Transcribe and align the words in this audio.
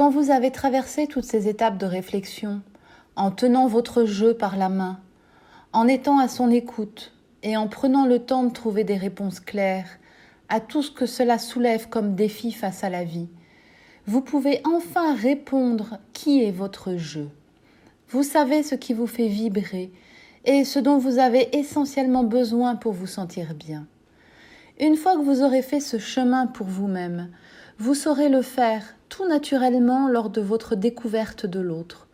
Quand 0.00 0.08
vous 0.08 0.30
avez 0.30 0.50
traversé 0.50 1.06
toutes 1.06 1.26
ces 1.26 1.46
étapes 1.46 1.76
de 1.76 1.84
réflexion, 1.84 2.62
en 3.16 3.30
tenant 3.30 3.66
votre 3.66 4.06
jeu 4.06 4.32
par 4.32 4.56
la 4.56 4.70
main, 4.70 4.98
en 5.74 5.86
étant 5.86 6.18
à 6.18 6.26
son 6.26 6.50
écoute 6.50 7.12
et 7.42 7.58
en 7.58 7.68
prenant 7.68 8.06
le 8.06 8.18
temps 8.18 8.44
de 8.44 8.50
trouver 8.50 8.82
des 8.82 8.96
réponses 8.96 9.40
claires 9.40 9.98
à 10.48 10.58
tout 10.58 10.82
ce 10.82 10.90
que 10.90 11.04
cela 11.04 11.38
soulève 11.38 11.90
comme 11.90 12.14
défi 12.14 12.50
face 12.50 12.82
à 12.82 12.88
la 12.88 13.04
vie, 13.04 13.28
vous 14.06 14.22
pouvez 14.22 14.62
enfin 14.64 15.14
répondre 15.14 15.98
qui 16.14 16.44
est 16.44 16.50
votre 16.50 16.96
jeu. 16.96 17.28
Vous 18.08 18.22
savez 18.22 18.62
ce 18.62 18.76
qui 18.76 18.94
vous 18.94 19.06
fait 19.06 19.28
vibrer 19.28 19.92
et 20.46 20.64
ce 20.64 20.78
dont 20.78 20.96
vous 20.96 21.18
avez 21.18 21.54
essentiellement 21.58 22.24
besoin 22.24 22.74
pour 22.74 22.94
vous 22.94 23.06
sentir 23.06 23.52
bien. 23.52 23.86
Une 24.82 24.96
fois 24.96 25.14
que 25.14 25.22
vous 25.22 25.42
aurez 25.42 25.60
fait 25.60 25.78
ce 25.78 25.98
chemin 25.98 26.46
pour 26.46 26.66
vous-même, 26.66 27.28
vous 27.78 27.94
saurez 27.94 28.30
le 28.30 28.40
faire 28.40 28.82
tout 29.10 29.28
naturellement 29.28 30.08
lors 30.08 30.30
de 30.30 30.40
votre 30.40 30.74
découverte 30.74 31.44
de 31.44 31.60
l'autre. 31.60 32.08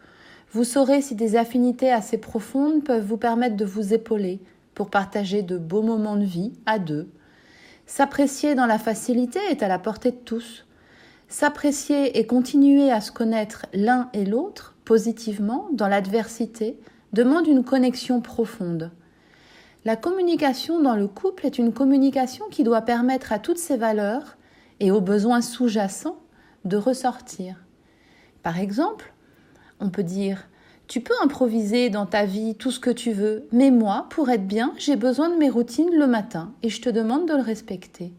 Vous 0.51 0.65
saurez 0.65 1.01
si 1.01 1.15
des 1.15 1.37
affinités 1.37 1.93
assez 1.93 2.19
profondes 2.19 2.83
peuvent 2.83 3.07
vous 3.07 3.19
permettre 3.19 3.55
de 3.55 3.65
vous 3.65 3.95
épauler 3.95 4.41
pour 4.75 4.91
partager 4.91 5.43
de 5.43 5.59
beaux 5.59 5.83
moments 5.83 6.17
de 6.17 6.25
vie 6.25 6.55
à 6.67 6.81
deux. 6.81 7.09
S'apprécier 7.87 8.57
dans 8.57 8.67
la 8.67 8.81
facilité 8.81 9.39
est 9.49 9.63
à 9.63 9.69
la 9.69 9.79
portée 9.79 10.11
de 10.11 10.17
tous. 10.17 10.67
S'apprécier 11.29 12.19
et 12.19 12.27
continuer 12.27 12.91
à 12.91 13.01
se 13.01 13.13
connaître 13.13 13.67
l'un 13.75 14.11
et 14.13 14.25
l'autre 14.25 14.75
positivement 14.85 15.69
dans 15.71 15.87
l'adversité 15.87 16.81
demande 17.13 17.47
une 17.47 17.63
connexion 17.63 18.21
profonde. 18.21 18.91
La 19.87 19.95
communication 19.95 20.83
dans 20.83 20.97
le 20.97 21.07
couple 21.07 21.47
est 21.47 21.59
une 21.59 21.73
communication 21.73 22.47
qui 22.51 22.65
doit 22.65 22.83
permettre 22.83 23.33
à 23.33 23.39
toutes 23.39 23.57
ces 23.57 23.77
valeurs 23.77 24.37
et 24.81 24.91
aux 24.91 25.01
besoins 25.01 25.41
sous-jacents 25.41 26.19
de 26.65 26.77
ressortir. 26.77 27.65
Par 28.43 28.59
exemple, 28.59 29.15
on 29.79 29.89
peut 29.89 30.03
dire 30.03 30.49
Tu 30.89 31.01
peux 31.03 31.15
improviser 31.23 31.89
dans 31.89 32.05
ta 32.05 32.25
vie 32.25 32.57
tout 32.57 32.73
ce 32.73 32.81
que 32.81 32.91
tu 32.91 33.13
veux, 33.13 33.47
mais 33.53 33.71
moi, 33.71 34.09
pour 34.11 34.29
être 34.29 34.49
bien, 34.49 34.75
j'ai 34.77 34.97
besoin 34.97 35.29
de 35.29 35.37
mes 35.37 35.51
routines 35.51 35.95
le 35.95 36.09
matin 36.09 36.53
et 36.65 36.69
je 36.69 36.83
te 36.83 36.91
demande 36.91 37.29
de 37.29 37.35
le 37.35 37.43
respecter. 37.43 38.13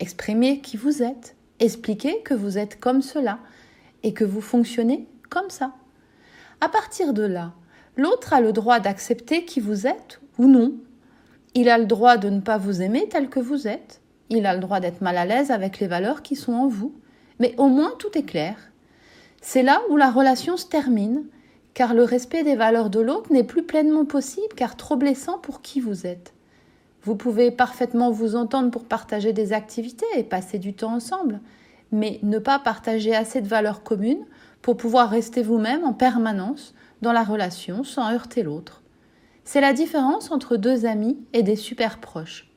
Exprimez 0.00 0.60
qui 0.60 0.76
vous 0.76 1.02
êtes, 1.02 1.36
expliquez 1.58 2.20
que 2.20 2.34
vous 2.34 2.58
êtes 2.58 2.78
comme 2.80 3.00
cela 3.00 3.38
et 4.02 4.12
que 4.12 4.24
vous 4.24 4.42
fonctionnez 4.42 5.08
comme 5.30 5.48
ça. 5.48 5.72
À 6.60 6.68
partir 6.68 7.14
de 7.14 7.22
là, 7.22 7.54
L'autre 7.98 8.32
a 8.32 8.40
le 8.40 8.52
droit 8.52 8.78
d'accepter 8.78 9.44
qui 9.44 9.58
vous 9.58 9.88
êtes 9.88 10.20
ou 10.38 10.46
non. 10.46 10.74
Il 11.54 11.68
a 11.68 11.78
le 11.78 11.86
droit 11.86 12.16
de 12.16 12.28
ne 12.28 12.40
pas 12.40 12.58
vous 12.58 12.82
aimer 12.82 13.08
tel 13.08 13.28
que 13.28 13.40
vous 13.40 13.66
êtes. 13.66 14.00
Il 14.30 14.46
a 14.46 14.54
le 14.54 14.60
droit 14.60 14.80
d'être 14.80 15.00
mal 15.00 15.16
à 15.16 15.24
l'aise 15.24 15.50
avec 15.50 15.80
les 15.80 15.86
valeurs 15.86 16.22
qui 16.22 16.36
sont 16.36 16.52
en 16.52 16.68
vous. 16.68 16.94
Mais 17.38 17.54
au 17.56 17.68
moins 17.68 17.92
tout 17.98 18.16
est 18.16 18.24
clair. 18.24 18.56
C'est 19.40 19.62
là 19.62 19.80
où 19.88 19.96
la 19.96 20.10
relation 20.10 20.56
se 20.56 20.66
termine, 20.66 21.24
car 21.74 21.94
le 21.94 22.02
respect 22.02 22.42
des 22.42 22.56
valeurs 22.56 22.90
de 22.90 23.00
l'autre 23.00 23.32
n'est 23.32 23.44
plus 23.44 23.62
pleinement 23.62 24.04
possible, 24.04 24.54
car 24.56 24.76
trop 24.76 24.96
blessant 24.96 25.38
pour 25.38 25.62
qui 25.62 25.80
vous 25.80 26.06
êtes. 26.06 26.34
Vous 27.02 27.14
pouvez 27.14 27.50
parfaitement 27.50 28.10
vous 28.10 28.36
entendre 28.36 28.70
pour 28.70 28.84
partager 28.84 29.32
des 29.32 29.52
activités 29.52 30.06
et 30.16 30.24
passer 30.24 30.58
du 30.58 30.74
temps 30.74 30.94
ensemble, 30.94 31.40
mais 31.92 32.18
ne 32.22 32.38
pas 32.38 32.58
partager 32.58 33.14
assez 33.14 33.40
de 33.40 33.48
valeurs 33.48 33.82
communes 33.82 34.26
pour 34.60 34.76
pouvoir 34.76 35.08
rester 35.08 35.42
vous-même 35.42 35.84
en 35.84 35.92
permanence 35.92 36.74
dans 37.00 37.12
la 37.12 37.22
relation 37.22 37.84
sans 37.84 38.12
heurter 38.12 38.42
l'autre. 38.42 38.82
C'est 39.50 39.62
la 39.62 39.72
différence 39.72 40.30
entre 40.30 40.58
deux 40.58 40.84
amis 40.84 41.16
et 41.32 41.42
des 41.42 41.56
super 41.56 42.00
proches. 42.00 42.52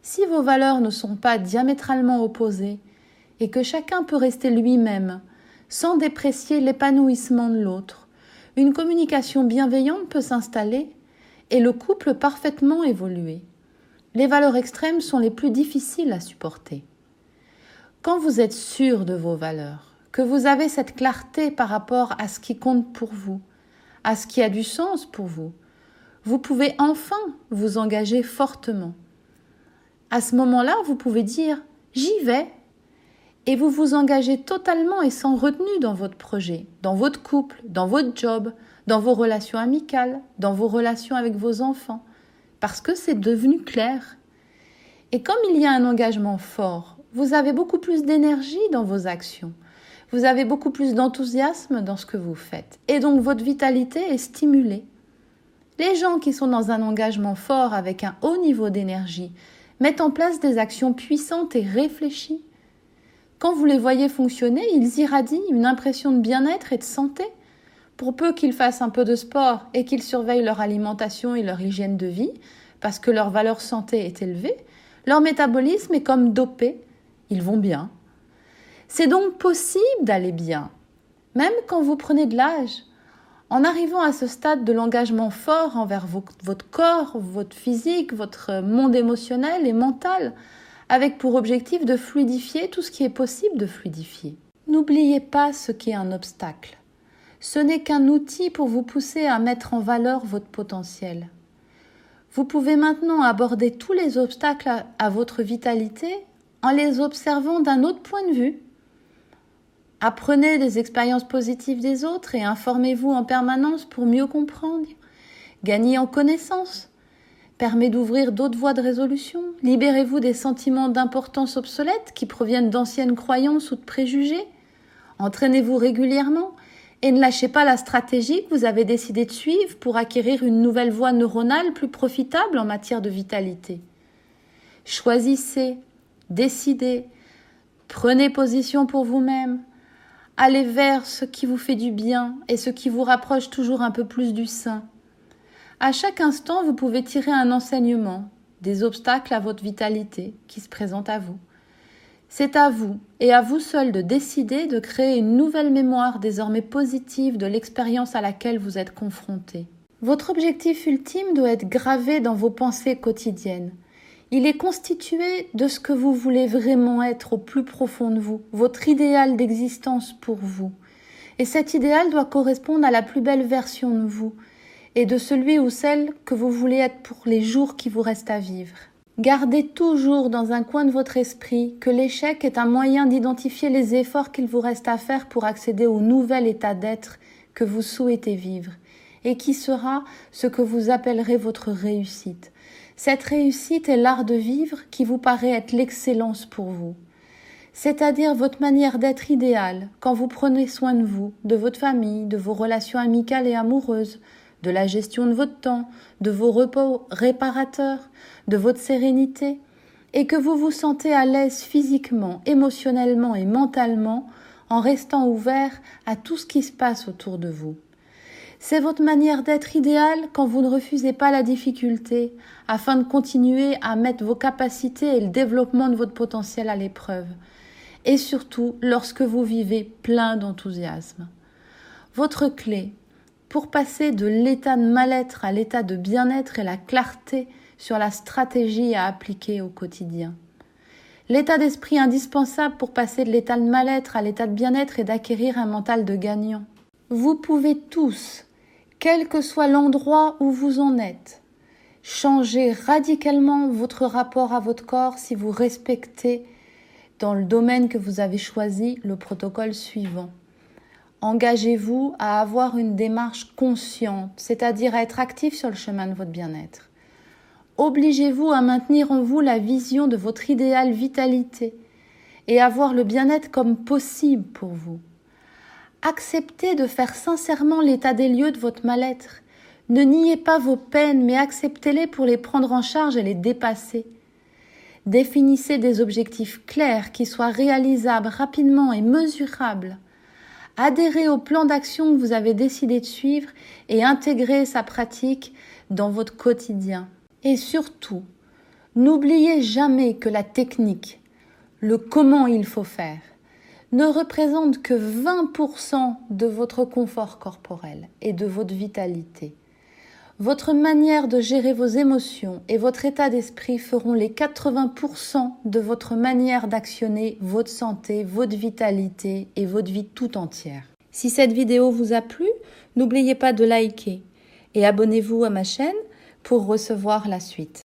Si 0.00 0.24
vos 0.24 0.40
valeurs 0.40 0.80
ne 0.80 0.88
sont 0.88 1.16
pas 1.16 1.36
diamétralement 1.36 2.24
opposées 2.24 2.80
et 3.40 3.50
que 3.50 3.62
chacun 3.62 4.02
peut 4.02 4.16
rester 4.16 4.48
lui-même 4.48 5.20
sans 5.68 5.98
déprécier 5.98 6.60
l'épanouissement 6.60 7.50
de 7.50 7.58
l'autre, 7.58 8.08
une 8.56 8.72
communication 8.72 9.44
bienveillante 9.44 10.08
peut 10.08 10.22
s'installer 10.22 10.96
et 11.50 11.60
le 11.60 11.74
couple 11.74 12.14
parfaitement 12.14 12.82
évoluer. 12.84 13.42
Les 14.14 14.26
valeurs 14.26 14.56
extrêmes 14.56 15.02
sont 15.02 15.18
les 15.18 15.30
plus 15.30 15.50
difficiles 15.50 16.14
à 16.14 16.20
supporter. 16.20 16.86
Quand 18.00 18.18
vous 18.18 18.40
êtes 18.40 18.54
sûr 18.54 19.04
de 19.04 19.14
vos 19.14 19.36
valeurs, 19.36 19.92
que 20.10 20.22
vous 20.22 20.46
avez 20.46 20.70
cette 20.70 20.96
clarté 20.96 21.50
par 21.50 21.68
rapport 21.68 22.14
à 22.18 22.28
ce 22.28 22.40
qui 22.40 22.56
compte 22.56 22.94
pour 22.94 23.12
vous, 23.12 23.42
à 24.04 24.16
ce 24.16 24.26
qui 24.26 24.40
a 24.40 24.48
du 24.48 24.64
sens 24.64 25.04
pour 25.04 25.26
vous, 25.26 25.52
vous 26.24 26.38
pouvez 26.38 26.74
enfin 26.78 27.16
vous 27.50 27.78
engager 27.78 28.22
fortement. 28.22 28.94
À 30.10 30.20
ce 30.20 30.36
moment-là, 30.36 30.74
vous 30.84 30.94
pouvez 30.94 31.22
dire 31.22 31.62
j'y 31.94 32.18
vais 32.22 32.46
et 33.46 33.56
vous 33.56 33.70
vous 33.70 33.94
engagez 33.94 34.38
totalement 34.40 35.02
et 35.02 35.10
sans 35.10 35.36
retenue 35.36 35.78
dans 35.80 35.94
votre 35.94 36.16
projet, 36.16 36.66
dans 36.82 36.94
votre 36.94 37.22
couple, 37.22 37.62
dans 37.68 37.86
votre 37.86 38.16
job, 38.16 38.52
dans 38.86 39.00
vos 39.00 39.14
relations 39.14 39.58
amicales, 39.58 40.20
dans 40.38 40.52
vos 40.52 40.68
relations 40.68 41.16
avec 41.16 41.34
vos 41.34 41.60
enfants, 41.60 42.04
parce 42.60 42.80
que 42.80 42.94
c'est 42.94 43.18
devenu 43.18 43.62
clair. 43.62 44.16
Et 45.10 45.22
comme 45.22 45.36
il 45.50 45.60
y 45.60 45.66
a 45.66 45.72
un 45.72 45.84
engagement 45.84 46.38
fort, 46.38 46.98
vous 47.14 47.34
avez 47.34 47.52
beaucoup 47.52 47.78
plus 47.78 48.04
d'énergie 48.04 48.58
dans 48.70 48.84
vos 48.84 49.06
actions 49.06 49.52
vous 50.12 50.26
avez 50.26 50.44
beaucoup 50.44 50.70
plus 50.70 50.94
d'enthousiasme 50.94 51.80
dans 51.80 51.96
ce 51.96 52.04
que 52.04 52.18
vous 52.18 52.34
faites. 52.34 52.78
Et 52.86 53.00
donc 53.00 53.20
votre 53.22 53.42
vitalité 53.42 54.00
est 54.00 54.18
stimulée. 54.18 54.84
Les 55.78 55.96
gens 55.96 56.18
qui 56.18 56.32
sont 56.32 56.46
dans 56.46 56.70
un 56.70 56.82
engagement 56.82 57.34
fort 57.34 57.74
avec 57.74 58.04
un 58.04 58.16
haut 58.22 58.36
niveau 58.36 58.70
d'énergie 58.70 59.32
mettent 59.80 60.00
en 60.00 60.10
place 60.10 60.40
des 60.40 60.58
actions 60.58 60.92
puissantes 60.92 61.56
et 61.56 61.62
réfléchies. 61.62 62.44
Quand 63.38 63.54
vous 63.54 63.64
les 63.64 63.78
voyez 63.78 64.08
fonctionner, 64.08 64.62
ils 64.74 64.98
irradient 64.98 65.42
une 65.50 65.66
impression 65.66 66.12
de 66.12 66.20
bien-être 66.20 66.72
et 66.72 66.78
de 66.78 66.84
santé. 66.84 67.24
Pour 67.96 68.14
peu 68.14 68.32
qu'ils 68.32 68.52
fassent 68.52 68.82
un 68.82 68.90
peu 68.90 69.04
de 69.04 69.16
sport 69.16 69.66
et 69.74 69.84
qu'ils 69.84 70.02
surveillent 70.02 70.44
leur 70.44 70.60
alimentation 70.60 71.34
et 71.34 71.42
leur 71.42 71.60
hygiène 71.60 71.96
de 71.96 72.06
vie, 72.06 72.32
parce 72.80 72.98
que 72.98 73.10
leur 73.10 73.30
valeur 73.30 73.60
santé 73.60 74.06
est 74.06 74.22
élevée, 74.22 74.56
leur 75.06 75.20
métabolisme 75.20 75.94
est 75.94 76.02
comme 76.02 76.32
dopé. 76.32 76.80
Ils 77.30 77.42
vont 77.42 77.56
bien, 77.56 77.90
c'est 78.88 79.06
donc 79.06 79.38
possible 79.38 79.84
d'aller 80.02 80.32
bien, 80.32 80.70
même 81.34 81.52
quand 81.66 81.80
vous 81.80 81.96
prenez 81.96 82.26
de 82.26 82.36
l'âge. 82.36 82.82
En 83.52 83.64
arrivant 83.64 84.00
à 84.00 84.12
ce 84.12 84.26
stade 84.26 84.64
de 84.64 84.72
l'engagement 84.72 85.28
fort 85.28 85.76
envers 85.76 86.06
votre 86.06 86.70
corps, 86.70 87.18
votre 87.18 87.54
physique, 87.54 88.14
votre 88.14 88.62
monde 88.62 88.96
émotionnel 88.96 89.66
et 89.66 89.74
mental, 89.74 90.32
avec 90.88 91.18
pour 91.18 91.34
objectif 91.34 91.84
de 91.84 91.98
fluidifier 91.98 92.70
tout 92.70 92.80
ce 92.80 92.90
qui 92.90 93.04
est 93.04 93.10
possible 93.10 93.58
de 93.58 93.66
fluidifier. 93.66 94.38
N'oubliez 94.68 95.20
pas 95.20 95.52
ce 95.52 95.70
qui 95.70 95.90
est 95.90 95.94
un 95.94 96.12
obstacle. 96.12 96.78
Ce 97.40 97.58
n'est 97.58 97.82
qu'un 97.82 98.08
outil 98.08 98.48
pour 98.48 98.68
vous 98.68 98.84
pousser 98.84 99.26
à 99.26 99.38
mettre 99.38 99.74
en 99.74 99.80
valeur 99.80 100.24
votre 100.24 100.48
potentiel. 100.48 101.28
Vous 102.32 102.46
pouvez 102.46 102.76
maintenant 102.76 103.20
aborder 103.20 103.70
tous 103.70 103.92
les 103.92 104.16
obstacles 104.16 104.82
à, 104.98 105.10
votre 105.10 105.42
vitalité 105.42 106.24
en 106.62 106.70
les 106.70 107.00
observant 107.00 107.60
d'un 107.60 107.82
autre 107.84 108.00
point 108.00 108.26
de 108.28 108.34
vue 108.34 108.62
Apprenez 110.04 110.58
des 110.58 110.80
expériences 110.80 111.28
positives 111.28 111.78
des 111.78 112.04
autres 112.04 112.34
et 112.34 112.42
informez-vous 112.42 113.12
en 113.12 113.22
permanence 113.22 113.84
pour 113.84 114.04
mieux 114.04 114.26
comprendre. 114.26 114.88
Gagnez 115.62 115.96
en 115.96 116.08
connaissances. 116.08 116.90
Permet 117.56 117.88
d'ouvrir 117.88 118.32
d'autres 118.32 118.58
voies 118.58 118.74
de 118.74 118.82
résolution. 118.82 119.44
Libérez-vous 119.62 120.18
des 120.18 120.34
sentiments 120.34 120.88
d'importance 120.88 121.56
obsolètes 121.56 122.10
qui 122.16 122.26
proviennent 122.26 122.68
d'anciennes 122.68 123.14
croyances 123.14 123.70
ou 123.70 123.76
de 123.76 123.80
préjugés. 123.80 124.44
Entraînez-vous 125.20 125.76
régulièrement 125.76 126.50
et 127.02 127.12
ne 127.12 127.20
lâchez 127.20 127.46
pas 127.46 127.64
la 127.64 127.76
stratégie 127.76 128.44
que 128.44 128.56
vous 128.56 128.64
avez 128.64 128.84
décidé 128.84 129.24
de 129.24 129.30
suivre 129.30 129.76
pour 129.78 129.96
acquérir 129.96 130.42
une 130.42 130.62
nouvelle 130.62 130.90
voie 130.90 131.12
neuronale 131.12 131.74
plus 131.74 131.86
profitable 131.86 132.58
en 132.58 132.64
matière 132.64 133.02
de 133.02 133.08
vitalité. 133.08 133.80
Choisissez, 134.84 135.78
décidez, 136.28 137.04
prenez 137.86 138.30
position 138.30 138.86
pour 138.86 139.04
vous-même, 139.04 139.60
Allez 140.44 140.64
vers 140.64 141.06
ce 141.06 141.24
qui 141.24 141.46
vous 141.46 141.56
fait 141.56 141.76
du 141.76 141.92
bien 141.92 142.34
et 142.48 142.56
ce 142.56 142.68
qui 142.68 142.88
vous 142.88 143.04
rapproche 143.04 143.48
toujours 143.48 143.80
un 143.80 143.92
peu 143.92 144.04
plus 144.04 144.34
du 144.34 144.46
saint. 144.46 144.82
À 145.78 145.92
chaque 145.92 146.20
instant, 146.20 146.64
vous 146.64 146.74
pouvez 146.74 147.04
tirer 147.04 147.30
un 147.30 147.52
enseignement, 147.52 148.28
des 148.60 148.82
obstacles 148.82 149.34
à 149.34 149.38
votre 149.38 149.62
vitalité 149.62 150.34
qui 150.48 150.60
se 150.60 150.68
présentent 150.68 151.10
à 151.10 151.20
vous. 151.20 151.38
C'est 152.28 152.56
à 152.56 152.70
vous 152.70 152.98
et 153.20 153.32
à 153.32 153.40
vous 153.40 153.60
seul 153.60 153.92
de 153.92 154.02
décider 154.02 154.66
de 154.66 154.80
créer 154.80 155.16
une 155.16 155.36
nouvelle 155.36 155.70
mémoire 155.70 156.18
désormais 156.18 156.60
positive 156.60 157.36
de 157.36 157.46
l'expérience 157.46 158.16
à 158.16 158.20
laquelle 158.20 158.58
vous 158.58 158.78
êtes 158.78 158.96
confronté. 158.96 159.68
Votre 160.00 160.30
objectif 160.30 160.88
ultime 160.88 161.34
doit 161.36 161.52
être 161.52 161.68
gravé 161.68 162.18
dans 162.18 162.34
vos 162.34 162.50
pensées 162.50 162.96
quotidiennes. 162.96 163.70
Il 164.34 164.46
est 164.46 164.56
constitué 164.56 165.50
de 165.52 165.68
ce 165.68 165.78
que 165.78 165.92
vous 165.92 166.14
voulez 166.14 166.46
vraiment 166.46 167.02
être 167.02 167.34
au 167.34 167.36
plus 167.36 167.64
profond 167.64 168.08
de 168.08 168.18
vous, 168.18 168.40
votre 168.52 168.88
idéal 168.88 169.36
d'existence 169.36 170.14
pour 170.14 170.36
vous. 170.36 170.72
Et 171.38 171.44
cet 171.44 171.74
idéal 171.74 172.08
doit 172.08 172.24
correspondre 172.24 172.86
à 172.86 172.90
la 172.90 173.02
plus 173.02 173.20
belle 173.20 173.46
version 173.46 173.90
de 173.90 174.06
vous 174.06 174.34
et 174.94 175.04
de 175.04 175.18
celui 175.18 175.58
ou 175.58 175.68
celle 175.68 176.14
que 176.24 176.34
vous 176.34 176.50
voulez 176.50 176.76
être 176.76 177.02
pour 177.02 177.18
les 177.26 177.42
jours 177.42 177.76
qui 177.76 177.90
vous 177.90 178.00
restent 178.00 178.30
à 178.30 178.38
vivre. 178.38 178.74
Gardez 179.18 179.66
toujours 179.66 180.30
dans 180.30 180.50
un 180.52 180.62
coin 180.62 180.86
de 180.86 180.92
votre 180.92 181.18
esprit 181.18 181.76
que 181.78 181.90
l'échec 181.90 182.42
est 182.42 182.56
un 182.56 182.64
moyen 182.64 183.04
d'identifier 183.04 183.68
les 183.68 183.94
efforts 183.94 184.32
qu'il 184.32 184.46
vous 184.46 184.60
reste 184.60 184.88
à 184.88 184.96
faire 184.96 185.28
pour 185.28 185.44
accéder 185.44 185.84
au 185.84 186.00
nouvel 186.00 186.46
état 186.46 186.72
d'être 186.72 187.18
que 187.52 187.64
vous 187.64 187.82
souhaitez 187.82 188.36
vivre 188.36 188.72
et 189.24 189.36
qui 189.36 189.52
sera 189.52 190.04
ce 190.30 190.46
que 190.46 190.62
vous 190.62 190.88
appellerez 190.88 191.36
votre 191.36 191.70
réussite. 191.70 192.50
Cette 193.04 193.24
réussite 193.24 193.88
est 193.88 193.96
l'art 193.96 194.24
de 194.24 194.36
vivre 194.36 194.78
qui 194.92 195.04
vous 195.04 195.18
paraît 195.18 195.50
être 195.50 195.72
l'excellence 195.72 196.46
pour 196.46 196.66
vous. 196.66 196.94
C'est-à-dire 197.72 198.36
votre 198.36 198.60
manière 198.60 199.00
d'être 199.00 199.28
idéale 199.28 199.88
quand 199.98 200.14
vous 200.14 200.28
prenez 200.28 200.68
soin 200.68 200.94
de 200.94 201.02
vous, 201.02 201.32
de 201.42 201.56
votre 201.56 201.80
famille, 201.80 202.26
de 202.26 202.36
vos 202.36 202.54
relations 202.54 203.00
amicales 203.00 203.48
et 203.48 203.56
amoureuses, 203.56 204.20
de 204.62 204.70
la 204.70 204.86
gestion 204.86 205.26
de 205.26 205.32
votre 205.32 205.58
temps, 205.58 205.90
de 206.20 206.30
vos 206.30 206.52
repos 206.52 207.08
réparateurs, 207.10 208.08
de 208.46 208.56
votre 208.56 208.78
sérénité, 208.78 209.58
et 210.12 210.28
que 210.28 210.36
vous 210.36 210.56
vous 210.56 210.70
sentez 210.70 211.12
à 211.12 211.24
l'aise 211.24 211.60
physiquement, 211.60 212.40
émotionnellement 212.46 213.34
et 213.34 213.46
mentalement 213.46 214.28
en 214.70 214.78
restant 214.78 215.26
ouvert 215.26 215.72
à 216.06 216.14
tout 216.14 216.36
ce 216.36 216.46
qui 216.46 216.62
se 216.62 216.70
passe 216.70 217.08
autour 217.08 217.38
de 217.38 217.48
vous. 217.48 217.74
C'est 218.64 218.78
votre 218.78 219.02
manière 219.02 219.42
d'être 219.42 219.74
idéale 219.74 220.28
quand 220.32 220.46
vous 220.46 220.62
ne 220.62 220.68
refusez 220.68 221.12
pas 221.12 221.32
la 221.32 221.42
difficulté 221.42 222.32
afin 222.68 222.94
de 222.94 223.02
continuer 223.02 223.74
à 223.82 223.96
mettre 223.96 224.22
vos 224.22 224.36
capacités 224.36 225.16
et 225.16 225.20
le 225.20 225.26
développement 225.26 225.88
de 225.88 225.96
votre 225.96 226.14
potentiel 226.14 226.68
à 226.68 226.76
l'épreuve. 226.76 227.26
Et 228.04 228.16
surtout 228.16 228.76
lorsque 228.80 229.22
vous 229.22 229.42
vivez 229.42 229.82
plein 230.04 230.36
d'enthousiasme. 230.36 231.26
Votre 232.14 232.46
clé 232.46 232.92
pour 233.48 233.68
passer 233.68 234.12
de 234.12 234.26
l'état 234.26 234.76
de 234.76 234.86
mal-être 234.86 235.44
à 235.44 235.50
l'état 235.50 235.82
de 235.82 235.96
bien-être 235.96 236.60
est 236.60 236.64
la 236.64 236.76
clarté 236.76 237.48
sur 237.78 237.98
la 237.98 238.12
stratégie 238.12 238.94
à 238.94 239.06
appliquer 239.06 239.60
au 239.60 239.70
quotidien. 239.70 240.34
L'état 241.28 241.58
d'esprit 241.58 241.98
indispensable 241.98 242.76
pour 242.76 242.92
passer 242.92 243.24
de 243.24 243.32
l'état 243.32 243.58
de 243.58 243.68
mal-être 243.68 244.16
à 244.16 244.22
l'état 244.22 244.46
de 244.46 244.54
bien-être 244.54 245.00
est 245.00 245.04
d'acquérir 245.04 245.58
un 245.58 245.66
mental 245.66 246.04
de 246.04 246.14
gagnant. 246.14 246.62
Vous 247.10 247.34
pouvez 247.34 247.76
tous 247.76 248.46
quel 249.02 249.26
que 249.26 249.40
soit 249.40 249.66
l'endroit 249.66 250.36
où 250.38 250.52
vous 250.52 250.78
en 250.78 250.96
êtes. 250.96 251.42
Changez 252.04 252.70
radicalement 252.70 253.66
votre 253.66 254.06
rapport 254.06 254.52
à 254.52 254.60
votre 254.60 254.86
corps 254.86 255.18
si 255.18 255.34
vous 255.34 255.50
respectez 255.50 256.46
dans 257.18 257.34
le 257.34 257.42
domaine 257.42 257.88
que 257.88 257.98
vous 257.98 258.20
avez 258.20 258.38
choisi 258.38 259.00
le 259.02 259.16
protocole 259.16 259.74
suivant. 259.74 260.30
Engagez-vous 261.20 262.14
à 262.20 262.40
avoir 262.40 262.78
une 262.78 262.94
démarche 262.94 263.52
consciente, 263.56 264.30
c'est-à-dire 264.36 264.94
à 264.94 265.02
être 265.02 265.18
actif 265.18 265.52
sur 265.52 265.68
le 265.70 265.74
chemin 265.74 266.06
de 266.06 266.14
votre 266.14 266.30
bien-être. 266.30 266.88
Obligez-vous 267.78 268.52
à 268.52 268.60
maintenir 268.60 269.10
en 269.10 269.20
vous 269.20 269.40
la 269.40 269.58
vision 269.58 270.06
de 270.06 270.16
votre 270.16 270.48
idéal 270.48 270.92
vitalité 270.92 271.74
et 272.46 272.60
à 272.60 272.68
voir 272.68 272.94
le 272.94 273.02
bien-être 273.02 273.50
comme 273.50 273.78
possible 273.78 274.44
pour 274.44 274.68
vous. 274.68 275.00
Acceptez 276.04 276.74
de 276.74 276.88
faire 276.88 277.14
sincèrement 277.14 277.80
l'état 277.80 278.12
des 278.12 278.28
lieux 278.28 278.50
de 278.50 278.58
votre 278.58 278.84
mal-être. 278.84 279.42
Ne 279.88 280.02
niez 280.02 280.36
pas 280.36 280.58
vos 280.58 280.76
peines, 280.76 281.24
mais 281.24 281.36
acceptez-les 281.36 282.08
pour 282.08 282.24
les 282.24 282.36
prendre 282.36 282.72
en 282.72 282.82
charge 282.82 283.16
et 283.16 283.22
les 283.22 283.34
dépasser. 283.34 284.04
Définissez 285.06 285.78
des 285.78 286.00
objectifs 286.00 286.64
clairs 286.66 287.12
qui 287.12 287.24
soient 287.24 287.50
réalisables 287.50 288.26
rapidement 288.26 288.92
et 288.92 289.00
mesurables. 289.00 289.98
Adhérez 290.76 291.28
au 291.28 291.38
plan 291.38 291.66
d'action 291.66 292.12
que 292.12 292.18
vous 292.18 292.32
avez 292.32 292.54
décidé 292.54 292.98
de 292.98 293.04
suivre 293.04 293.50
et 293.88 294.02
intégrez 294.02 294.64
sa 294.64 294.82
pratique 294.82 295.54
dans 295.90 296.10
votre 296.10 296.36
quotidien. 296.36 297.08
Et 297.44 297.56
surtout, 297.56 298.22
n'oubliez 298.96 299.62
jamais 299.62 300.14
que 300.14 300.28
la 300.28 300.42
technique, 300.42 301.20
le 301.80 301.98
comment 301.98 302.46
il 302.46 302.64
faut 302.64 302.84
faire, 302.84 303.20
ne 303.92 304.06
représente 304.06 304.82
que 304.82 304.94
20% 304.94 306.16
de 306.30 306.46
votre 306.46 306.84
confort 306.84 307.38
corporel 307.38 308.08
et 308.22 308.32
de 308.32 308.46
votre 308.46 308.74
vitalité. 308.74 309.54
Votre 310.38 310.72
manière 310.72 311.28
de 311.28 311.40
gérer 311.40 311.74
vos 311.74 311.86
émotions 311.86 312.62
et 312.68 312.78
votre 312.78 313.04
état 313.04 313.28
d'esprit 313.28 313.78
feront 313.78 314.14
les 314.14 314.30
80% 314.30 315.50
de 315.66 315.78
votre 315.78 316.14
manière 316.14 316.68
d'actionner 316.68 317.36
votre 317.40 317.70
santé, 317.70 318.24
votre 318.24 318.56
vitalité 318.56 319.48
et 319.56 319.66
votre 319.66 319.92
vie 319.92 320.06
tout 320.06 320.38
entière. 320.38 320.84
Si 321.10 321.28
cette 321.28 321.52
vidéo 321.52 321.90
vous 321.90 322.14
a 322.14 322.22
plu, 322.22 322.48
n'oubliez 322.96 323.34
pas 323.34 323.52
de 323.52 323.64
liker 323.64 324.22
et 324.74 324.86
abonnez-vous 324.86 325.44
à 325.44 325.50
ma 325.50 325.64
chaîne 325.64 325.92
pour 326.42 326.66
recevoir 326.66 327.28
la 327.28 327.38
suite. 327.38 327.81